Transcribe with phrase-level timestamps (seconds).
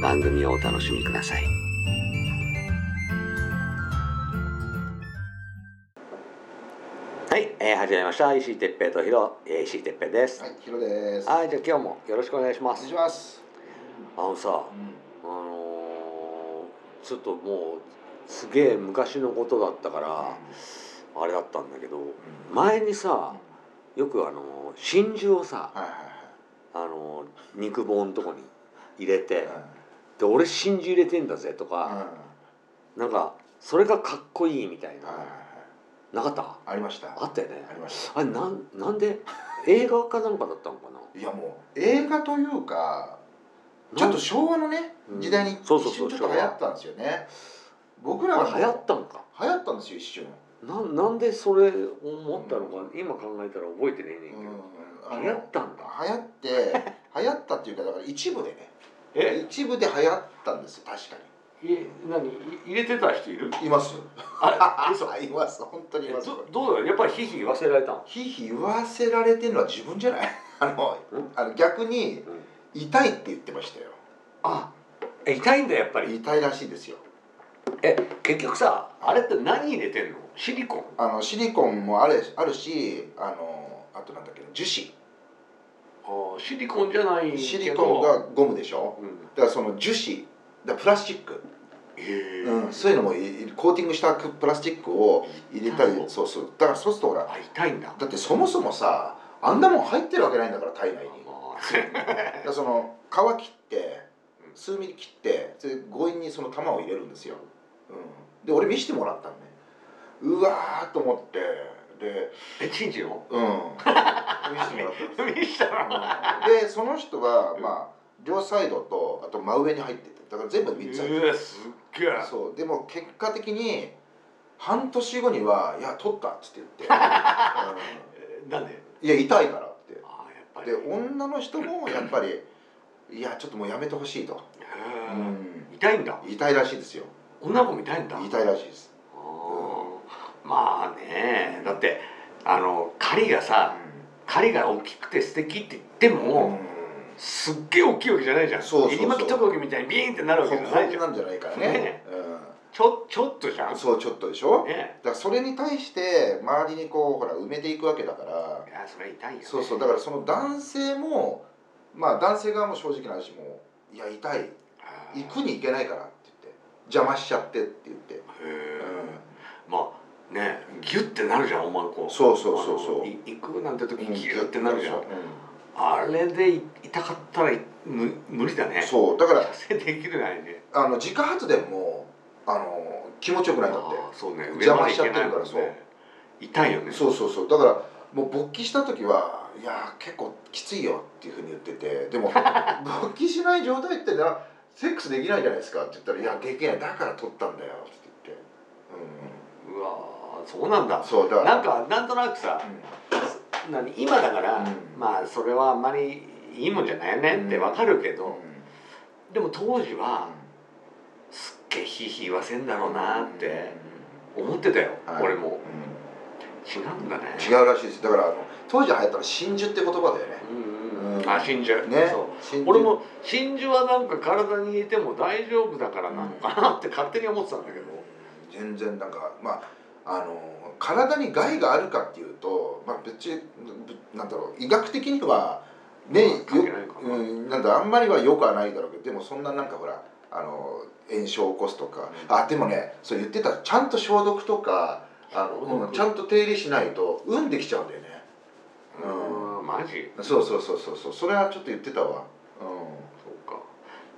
[0.00, 1.44] 番組をお楽しみください。
[7.30, 8.34] はい、えー、始めました。
[8.34, 10.42] 石井哲平とヒロ、えー、石井哲平です。
[10.42, 11.28] はい、ヒロです。
[11.28, 12.88] はい、じゃあ今日もよろしくお願いしまお願いす。
[12.88, 13.42] します。
[14.16, 20.36] あのさ、うんあのーちょっともうすげえ昔のことだったから
[21.16, 21.98] あれだったんだけど
[22.52, 23.34] 前にさ
[23.96, 25.90] よくあの真珠をさはいはい
[26.74, 28.42] あの肉棒のとこに
[28.98, 29.46] 入れてはい。
[30.20, 32.06] で俺真珠入れてんだぜとか
[32.96, 35.08] なんかそれがかっこいいみたいな。
[36.12, 36.58] なかった？
[36.66, 37.08] ありました。
[37.22, 37.64] あったよね。
[37.70, 39.20] ありましあれなんなんで？
[39.66, 40.98] 映画かなんかだったのかな？
[41.14, 41.18] た。
[41.18, 43.18] いやもう映画というか、
[43.94, 45.20] ちょっと昭和のねうん。
[45.20, 47.28] 時代に一そうそうそう瞬ちょっと流行ったんですよね。
[48.02, 49.24] 僕らが流行ったのか？
[49.40, 50.26] 流行ったんですよ一瞬。
[50.66, 55.84] なんなんでそれ思ったのか今考えたら覚えてねえねんけど、流行ったんだ。
[56.02, 56.48] 流行って
[57.16, 58.68] 流行ったっていうかだから一部でね
[59.14, 59.44] え？
[59.48, 61.20] 一部で流行ったんですよ確かい
[62.08, 62.28] 何？
[62.28, 62.32] い
[62.66, 63.50] 入れてた人いる？
[63.60, 63.94] にいます
[64.40, 64.56] あれ？
[64.94, 65.04] 嘘？
[65.18, 65.62] います。
[65.62, 66.26] 本当にいます。
[66.26, 68.02] どどうだよやっぱりひひ言わせられたの？
[68.06, 70.28] ひいひい言わせられてるのは自分じゃない？
[70.60, 71.32] あのうん？
[71.36, 72.22] あの逆に
[72.74, 73.90] 痛いって言ってましたよ。
[74.42, 74.70] あ
[75.26, 76.16] え痛いんだやっぱり？
[76.16, 76.96] 痛いらしいですよ。
[77.82, 80.18] え結局さあれって何入れてんの？
[80.36, 80.84] シリコン？
[80.96, 84.94] あのシリコンもあるあるしあのあとなんだっけな樹脂。
[84.94, 84.99] あ
[86.38, 87.38] シリコンじゃないけど。
[87.42, 88.98] シリコンがゴムでしょ？
[89.00, 89.20] うん。
[89.34, 90.24] だからその樹脂。
[90.64, 91.42] だプラスチック、
[91.96, 96.52] うん、そういうのもいコーティングしたプラスチックを入れたりそうそう。
[96.58, 97.94] だからそうするとほらあ痛いんだ。
[97.98, 101.10] だってそもそもさあんなもん入ってるわけないんだから体内に。
[101.26, 104.00] あだその皮切って
[104.54, 107.36] 数ミリ切ってで強引にその玉を入れるんですよ、
[107.90, 109.40] うん、で俺見せてもらったのね。
[110.22, 111.38] うわーと思って
[112.00, 113.76] でえチンチンのうん。
[114.52, 120.20] 見せてもらったんです見したらでその人はまあ両サイドとあと真上に入ってて。
[120.30, 122.08] だから全部で3つ入ってうわすっげえ。
[122.10, 122.54] るそう。
[122.56, 123.90] でも結果的に
[124.58, 128.82] 半年後には「いや取った」っつって言って、 えなんで？
[129.02, 130.00] うん、いや痛いからって。
[130.04, 130.66] あやっぱり。
[130.66, 132.40] で女の人もやっぱり
[133.10, 134.40] 「いやちょっともうやめてほしい」と、へう
[135.08, 136.18] えん、痛いんだ。
[136.26, 137.04] 痛いらしいですよ。
[137.40, 138.20] 女の子も痛いんだ。
[138.22, 138.89] 痛いらしいです、
[140.50, 141.62] まあね。
[141.64, 142.00] だって
[142.44, 143.76] あの狩りがさ
[144.26, 146.58] 狩りが大きくて素敵って言ってうも、ん、
[147.16, 148.62] すっげえ大きいわけじゃないじゃん。
[148.62, 151.00] 入り巻きトカゲみたいにビーンってなるわそけじゃないじゃん。
[151.02, 151.66] こなんじゃないからね。
[151.72, 152.02] ね。
[152.72, 153.74] ちょちょっとじゃうん。
[153.74, 154.64] ん、そうちょっとでしょ？
[154.64, 154.98] ね。
[155.02, 158.30] だからそれに対して周りにこうほら埋めていくわけだから。
[158.30, 159.78] いやそれは痛いよ、ね、そうそう。
[159.80, 161.44] だからその男性も
[161.94, 163.60] まあ男性側も正直な話も
[163.92, 164.50] ういや痛い。
[165.14, 166.60] 行くに行けないからって言って。
[166.86, 169.99] 邪魔しちゃってって言って、へうえん、まあ
[170.32, 172.08] ねギュッてなるじゃんおまんこ。
[172.10, 173.06] そうそうそうそう。
[173.26, 175.00] 行くなんて時ギュッてなるじゃん、う
[175.74, 177.52] あれでい痛かったら
[177.84, 178.80] む無理だね。
[178.80, 180.62] んそうだから射精できるないね。
[180.72, 182.06] あの自家発電も
[182.46, 183.96] あの気持ちよくないんだって。
[184.12, 184.46] そうね。
[184.46, 185.82] 邪魔しちゃってるから上まで行けないもんね。
[186.40, 186.92] 痛いよね。
[186.92, 187.48] そうそうそう。
[187.48, 192.08] だからもう勃起した時はいや結構きついよっていうふうに言ってて。
[192.10, 192.30] でも
[193.02, 194.38] 勃起しない状態ってな
[194.74, 196.78] セックスできないじゃないですかって言ったら「いやできない。
[196.78, 197.92] だから取ったんだよ」って
[198.26, 198.42] 言って、
[199.68, 200.19] うわー
[200.50, 200.98] そうなんだ。
[200.98, 201.54] うん、そうだから。
[201.56, 202.60] なんかなんとなくさ
[203.68, 204.98] う何今だから、うん。
[204.98, 206.24] まあそれはあんまり
[206.56, 209.32] いいもんじゃないよねってわかるけど、ん。
[209.32, 210.28] でも当時は
[211.30, 213.72] すっげえヒーヒー言わせんだろうなって
[214.36, 215.22] 思ってたよ、はい。
[215.22, 215.48] 俺も。
[215.48, 215.90] うん。
[216.68, 217.36] 違うんだね。
[217.40, 218.02] 違うらしいです。
[218.02, 218.34] だからあの
[218.68, 220.22] 当時流行ったの真珠って言葉だよね。
[221.24, 221.86] うんあ真珠。
[221.86, 222.12] ね。
[222.66, 227.86] 俺も真珠はなんか体に入れても大丈夫だからなのかなって勝手に思ってたんだけど、
[228.52, 229.62] 全然なんかまあ
[230.10, 233.36] あの体に害があるかっていうと、まあ、別に
[233.86, 235.62] ぶなんだろう医学的には
[236.08, 236.44] ね
[237.02, 240.02] うん、なんだあんまりはよくはないだろうけどでもそんななんかほら
[240.32, 248.22] あの炎症を起こすとか、あでもねそう言ってたちゃんと消毒とかあの、うんちゃんと手入れしないと産んできちゃうんだよね。
[249.02, 249.06] う
[249.62, 250.10] んマジ？
[250.22, 252.24] そうそうそうそうそうそれはちょっと言ってたわ。
[252.60, 253.60] うそうか。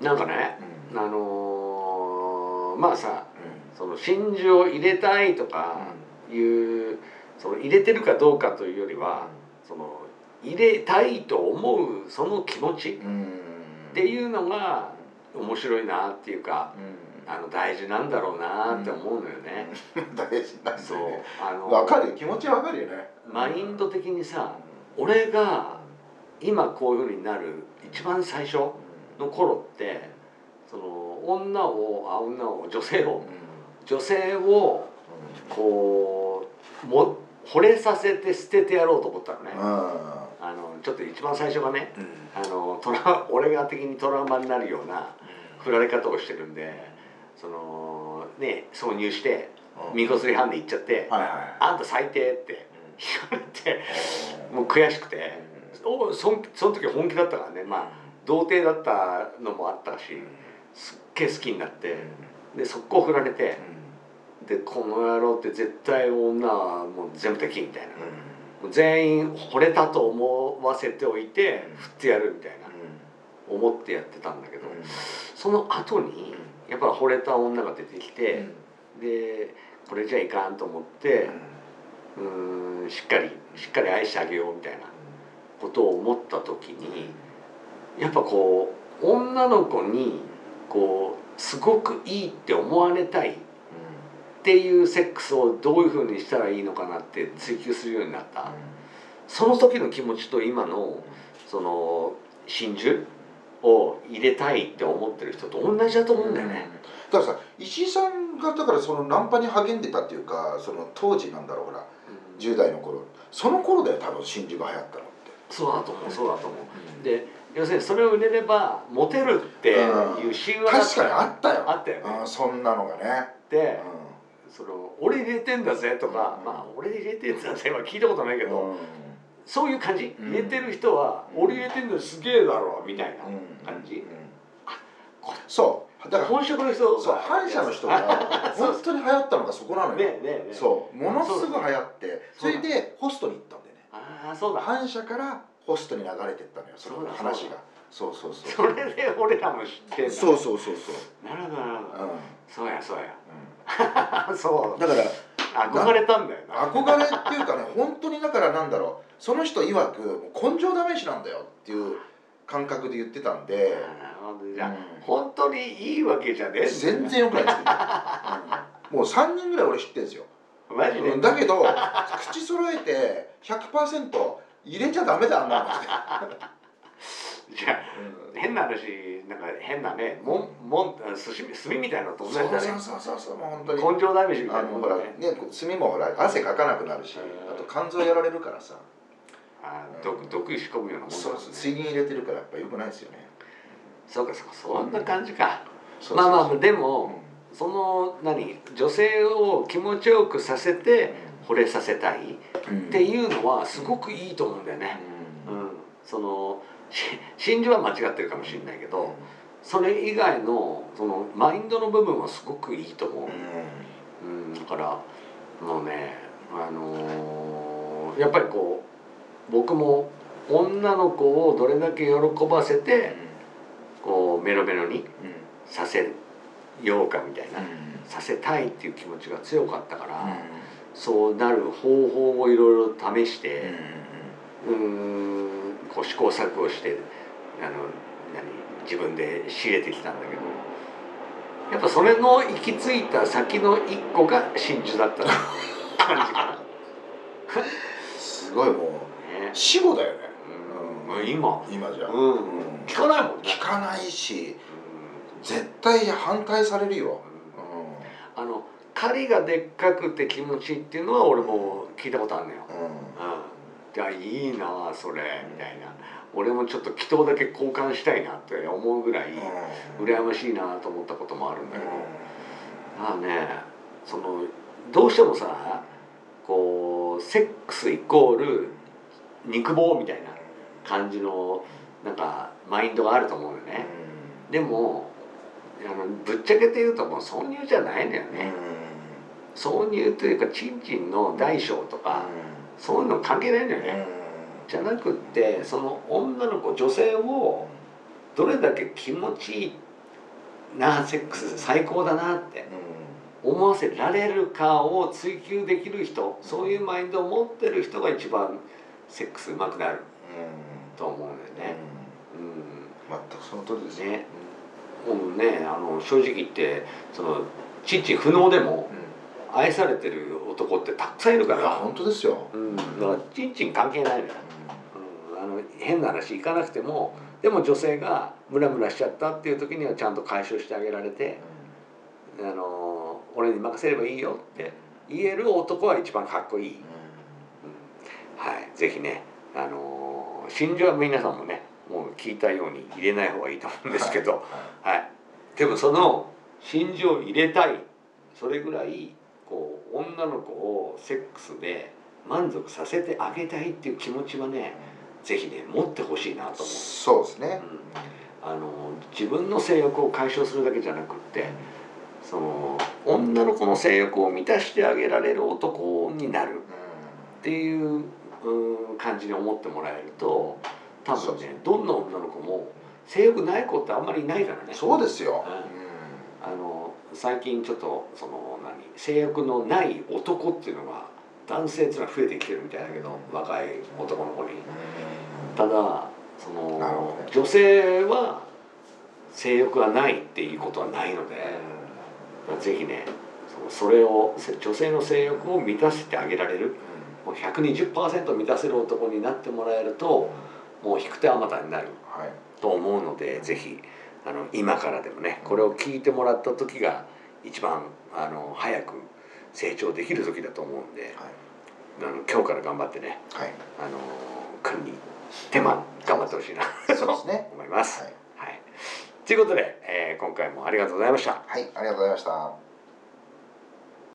[0.00, 0.56] なんかね
[0.92, 0.98] んうん。
[0.98, 3.29] あのーまあさう
[3.74, 5.88] その真珠を入れたいとか
[6.30, 6.98] いう
[7.38, 9.28] その入れてるかどうかというよりは
[9.66, 10.00] その
[10.42, 14.92] 入れたいと思うその気持ちっていうのが
[15.34, 17.10] 面白いなっていうかうん。
[17.32, 19.68] あの大事なんだろうなって思うのよね。
[20.16, 20.98] 大事なんだそう。
[20.98, 22.14] よねあのわかるよ。
[22.16, 23.08] 気持ちはわかるよね。
[23.24, 24.56] マインド的にさ
[24.96, 25.78] 俺が
[26.40, 28.58] 今こういうふうになる一番最初
[29.18, 30.10] の頃って
[30.68, 30.84] その
[31.24, 33.22] 女をあ女を女性を
[33.86, 34.88] 女性を
[35.48, 36.48] こ
[36.84, 39.50] うも惚れさせて捨ててやろうと思ったのね。
[40.42, 41.92] あのちょっと一番最初がね
[42.34, 45.14] あのトラ 俺が的にトラウマになるような
[45.58, 46.82] 振られ方をしてるんで
[47.36, 49.50] そのね挿入して
[49.92, 51.30] 見こすりハンで行っちゃってはいはい
[51.60, 52.66] 「あんた最低」って
[53.30, 53.80] 言われて
[54.50, 55.38] もう悔しくて
[55.84, 57.64] おそんその時本気だったからね。
[57.64, 60.22] まあ童貞だったのもあったし
[60.72, 61.96] すっげえ好きになって
[62.56, 63.58] で速攻振られて
[64.46, 67.94] でこの野郎って絶対女はもう全部敵みたいな。
[68.70, 72.70] 全員惚れたと思わせておいて振ってやるみたいな。
[73.50, 74.62] 思ってやってたんだけど
[75.34, 76.34] その後に
[76.68, 78.48] やっぱ惚れた女が出てきて
[79.00, 79.54] で
[79.88, 81.28] これじゃいかんと思って
[82.16, 84.78] うーんしっかりしっかり愛してあげようみたいな
[85.60, 87.10] ことを思った時に
[87.98, 90.20] やっぱこう女の子に
[90.68, 93.34] こうすごくいいって思われたいっ
[94.42, 98.52] ていうセックスをどういうふうにしたらいいのかなって追求するようになった。
[99.26, 101.02] その時の気持ちと今の
[101.46, 102.12] その
[102.46, 103.06] 真珠
[103.62, 106.68] を入れたいって思ってる人と同じだと思うんだよね。
[107.10, 111.86] だからさ石井さんがだからそのナンパに励んでたっていうかその当時なんだろうほら
[112.38, 113.06] 10代の頃。
[113.32, 115.10] その頃だよ多分真珠が流行ったのって。
[115.48, 116.56] そうだと思うそうだと思
[117.00, 117.02] う。
[117.02, 119.84] で要するにそれを入れればモテるっていう
[120.32, 121.64] 神話だ確かにあったよ。
[121.66, 122.18] あったよね。
[122.20, 123.28] うんそんなのがね。
[123.50, 123.80] で
[124.50, 126.44] その俺入れてんだぜとか、うん。
[126.44, 128.76] まあ俺入れてんだぜは聞いたことないけど、うん。
[129.46, 130.14] そういう感じ。
[130.18, 130.30] うん。
[130.30, 131.44] 入れてる人は、うん。
[131.44, 133.24] 俺入れてんだすげえだろみたいな
[133.72, 134.04] 感じ、うん。
[135.48, 136.10] そう。
[136.10, 140.54] だから本職の人そう反社の人が本当に流行ったのがそこなのよ、ねえねえねえ。
[140.54, 140.96] そう。
[140.96, 143.80] ものすぐ流行ってそれでホストに行ったんだよね。
[143.92, 144.60] ああそうだ。
[144.60, 147.06] 反社からホストに流れてったのよその？
[147.12, 147.56] 話が。
[147.90, 148.50] そうそうそう。
[148.70, 150.10] それで俺らも知ってんだ。
[150.12, 151.26] そうそうそうそう。
[151.28, 151.66] なるほどな。
[151.66, 152.10] るほど、うん。
[152.48, 153.14] そうやそうや。
[154.30, 155.06] う そんだからう
[155.72, 156.54] 憧れたんだよな。
[156.66, 159.10] 憧れっていうかね 本当にだからなんだろう。
[159.18, 161.98] その人曰く根性試しなんだよっていう
[162.46, 164.54] 感覚で言ってたんで、なるほど。
[164.54, 164.76] じゃあ、うん。
[165.02, 165.60] 本当に
[165.94, 167.70] いいわけじゃねえ全然よくないですけど、
[168.92, 168.96] うん。
[168.98, 170.24] もう3人ぐらい俺知ってるんですよ、
[170.68, 171.20] マジで、うん。
[171.20, 171.64] だけど
[172.30, 174.34] 口揃えて100%
[174.64, 175.64] 入れちゃダメだあんなの。
[176.26, 176.36] って、
[177.56, 177.78] じゃあ
[178.34, 182.60] 変な話なんか変なねもんもん寿司炭みたいなのと同じだね。
[182.60, 183.94] そうそうそうそうもう本当に。
[183.94, 187.52] 根性試しみたいなあのほらねね炭もほら汗かかなくなるしうん。
[187.52, 188.76] あと肝臓やられるからさ。
[189.62, 193.28] あ毒毒仕込むようなもんだそうもんね水銀入れてるからやっぱよくないですよね。
[194.06, 195.60] そうかそうかそんな感じか、
[196.00, 196.30] そうそうそう。
[196.30, 196.80] まあまあでうん。
[196.80, 197.20] も、
[197.52, 201.14] その何女性を気持ちよくさせて
[201.50, 204.98] 惚れさせたいっていうのはすごくいいと思うんだよね、
[205.48, 205.70] うん、
[206.04, 209.14] そのし真珠は間違ってるかもしれないけど
[209.62, 216.14] それ以外のそのマインドの部分はすごくいいと思う、うん、だからもうね
[216.52, 218.84] あのーやっぱりこ
[219.48, 220.10] う僕も
[220.48, 222.12] 女の子をどれだけ喜
[222.46, 223.14] ばせて
[224.02, 225.04] こうメロメロに
[225.66, 226.12] させ
[226.82, 227.60] ようかみたいな、
[228.08, 230.38] させたいっていう気持ちが強かったから、
[230.94, 233.74] そうなる方法をいろいろ試して、
[234.66, 236.98] うーんこう試行錯誤して
[237.62, 237.84] あの
[238.34, 238.44] 何
[238.84, 240.42] 自分で仕入れてきたんだけど。
[241.70, 245.24] やっぱそれの行き着いた先の一個が真珠だった
[246.04, 246.58] 感じか
[248.18, 249.50] すごいもうな、 ね。
[249.52, 250.18] 死後だよね。
[251.08, 252.08] うん、今、今じゃ。
[252.08, 253.42] うん、聞かないもんね。
[253.44, 254.56] 聞かないし
[255.42, 257.20] う絶対反対されるよ、
[258.40, 258.42] ん。
[258.42, 258.64] あの
[259.00, 262.76] 狩りがでっかくて気持ちいいっていうのは俺も聞いたことあるのよ、うん。
[262.76, 262.90] うん、
[263.94, 265.94] じゃあいいなあそれみたいな。
[266.34, 269.30] 俺もちょっと祈祷だけ交換したいなって思うぐらい
[269.98, 271.90] 羨ましいなと思ったこともあるんだけど、
[272.98, 273.48] まあね
[274.04, 274.44] その
[274.92, 275.82] どうしてもさ
[276.46, 278.68] こうセックスイコール
[279.46, 280.30] 肉棒みたいな
[280.84, 281.64] 感じの
[282.04, 283.86] なんかマインドがあると思うよね。
[284.50, 285.10] でも
[285.84, 288.38] あのぶっちゃけて言うともう挿入じゃないのようん。
[288.38, 288.52] ね、
[289.54, 292.26] 挿入というかチンチンの大小とか、
[292.78, 293.82] うそういうの関係ないのよん。
[293.82, 294.06] ね、
[294.68, 297.68] じゃなくってその女の子女性を
[298.36, 299.72] どれだけ気持ちいい
[300.78, 302.66] なセックス最高だなって
[303.42, 308.58] 思わせられるかを追求できる人そういうマインドを持ってる人が一番
[309.08, 310.00] セックスうまくなる
[310.96, 311.76] と思うんだよね。
[312.38, 313.18] うん。
[313.28, 314.06] 全くその通りですよ。
[314.06, 314.26] ね。
[315.06, 317.42] もうねあの正直言ってその
[317.84, 318.99] チンチン不能でもうん
[319.52, 322.48] 愛されてる男ってたくさんいるから、本当ですよ。
[322.52, 324.34] うん、だからチンチン関係ないのよ、
[325.34, 331.38] うん、あの変な話いかなくてもでも女性がムラムラしちゃったっていう時にはちゃんと解消してあげられて
[332.40, 334.72] 「あの俺に任せればいいよ」って
[335.08, 336.82] 言える男は一番かっこいい、
[338.36, 338.76] はい。
[338.76, 339.22] ぜひね
[339.54, 344.44] あの心情は皆さんもねもう聞いたように入れない方がいいと思うんですけど、
[344.82, 345.10] はい、
[345.56, 346.30] でもその
[346.60, 347.80] 心情を入れたい。
[348.38, 349.12] それぐらい
[349.50, 351.92] こう女の子をセックスで
[352.26, 354.74] 満足させてあげたいっていう気持ちはね
[355.24, 356.66] ぜひね持ってほしいなと思う。
[356.66, 357.60] そうですね。
[358.42, 358.70] あの
[359.10, 361.50] 自分の性欲を解消するだけじゃなくって
[362.22, 366.60] その女の子の性欲を満たしてあげられる男になる。
[367.40, 368.04] っていう
[368.44, 370.58] うん感じに思ってもらえると
[371.04, 372.70] 多分ねどんな女の子も
[373.06, 374.72] 性欲ない子ってあんまりいないからね。
[374.72, 375.44] そうですよ。
[376.42, 376.79] あの
[377.12, 381.06] 最近ちょっとその何性欲のない男っていうのが
[381.46, 383.66] 男性っていうのは増えてきてるみたいだけど若い
[383.98, 384.50] 男の子に。
[385.56, 388.42] ただその、女性は
[389.32, 391.36] 性欲がないっていうことはないので、
[392.60, 393.04] ぜひね
[393.68, 396.76] それをせ女性の性欲を満たしてあげられる。
[397.26, 400.30] もう120%満たせる男になってもらえると
[400.82, 402.32] もう引く手あまたになるはい。
[402.62, 403.78] と思うのでぜひ
[404.26, 407.04] あの今からでもねこれを聞いてもらった時が
[407.44, 408.94] 一番あの早く
[409.52, 413.52] 成長できる時だと思うんであの今日から頑張ってねはい。
[413.78, 413.98] あの
[414.62, 414.98] 君に
[415.50, 416.62] 手間頑張ってほしいな
[416.96, 417.48] そうですね。
[417.54, 418.02] 思います。
[418.02, 418.12] はい。
[418.36, 418.60] はい、
[419.24, 421.42] ということで、えー今回もありがとうございました。
[421.46, 422.69] はいありがとうございました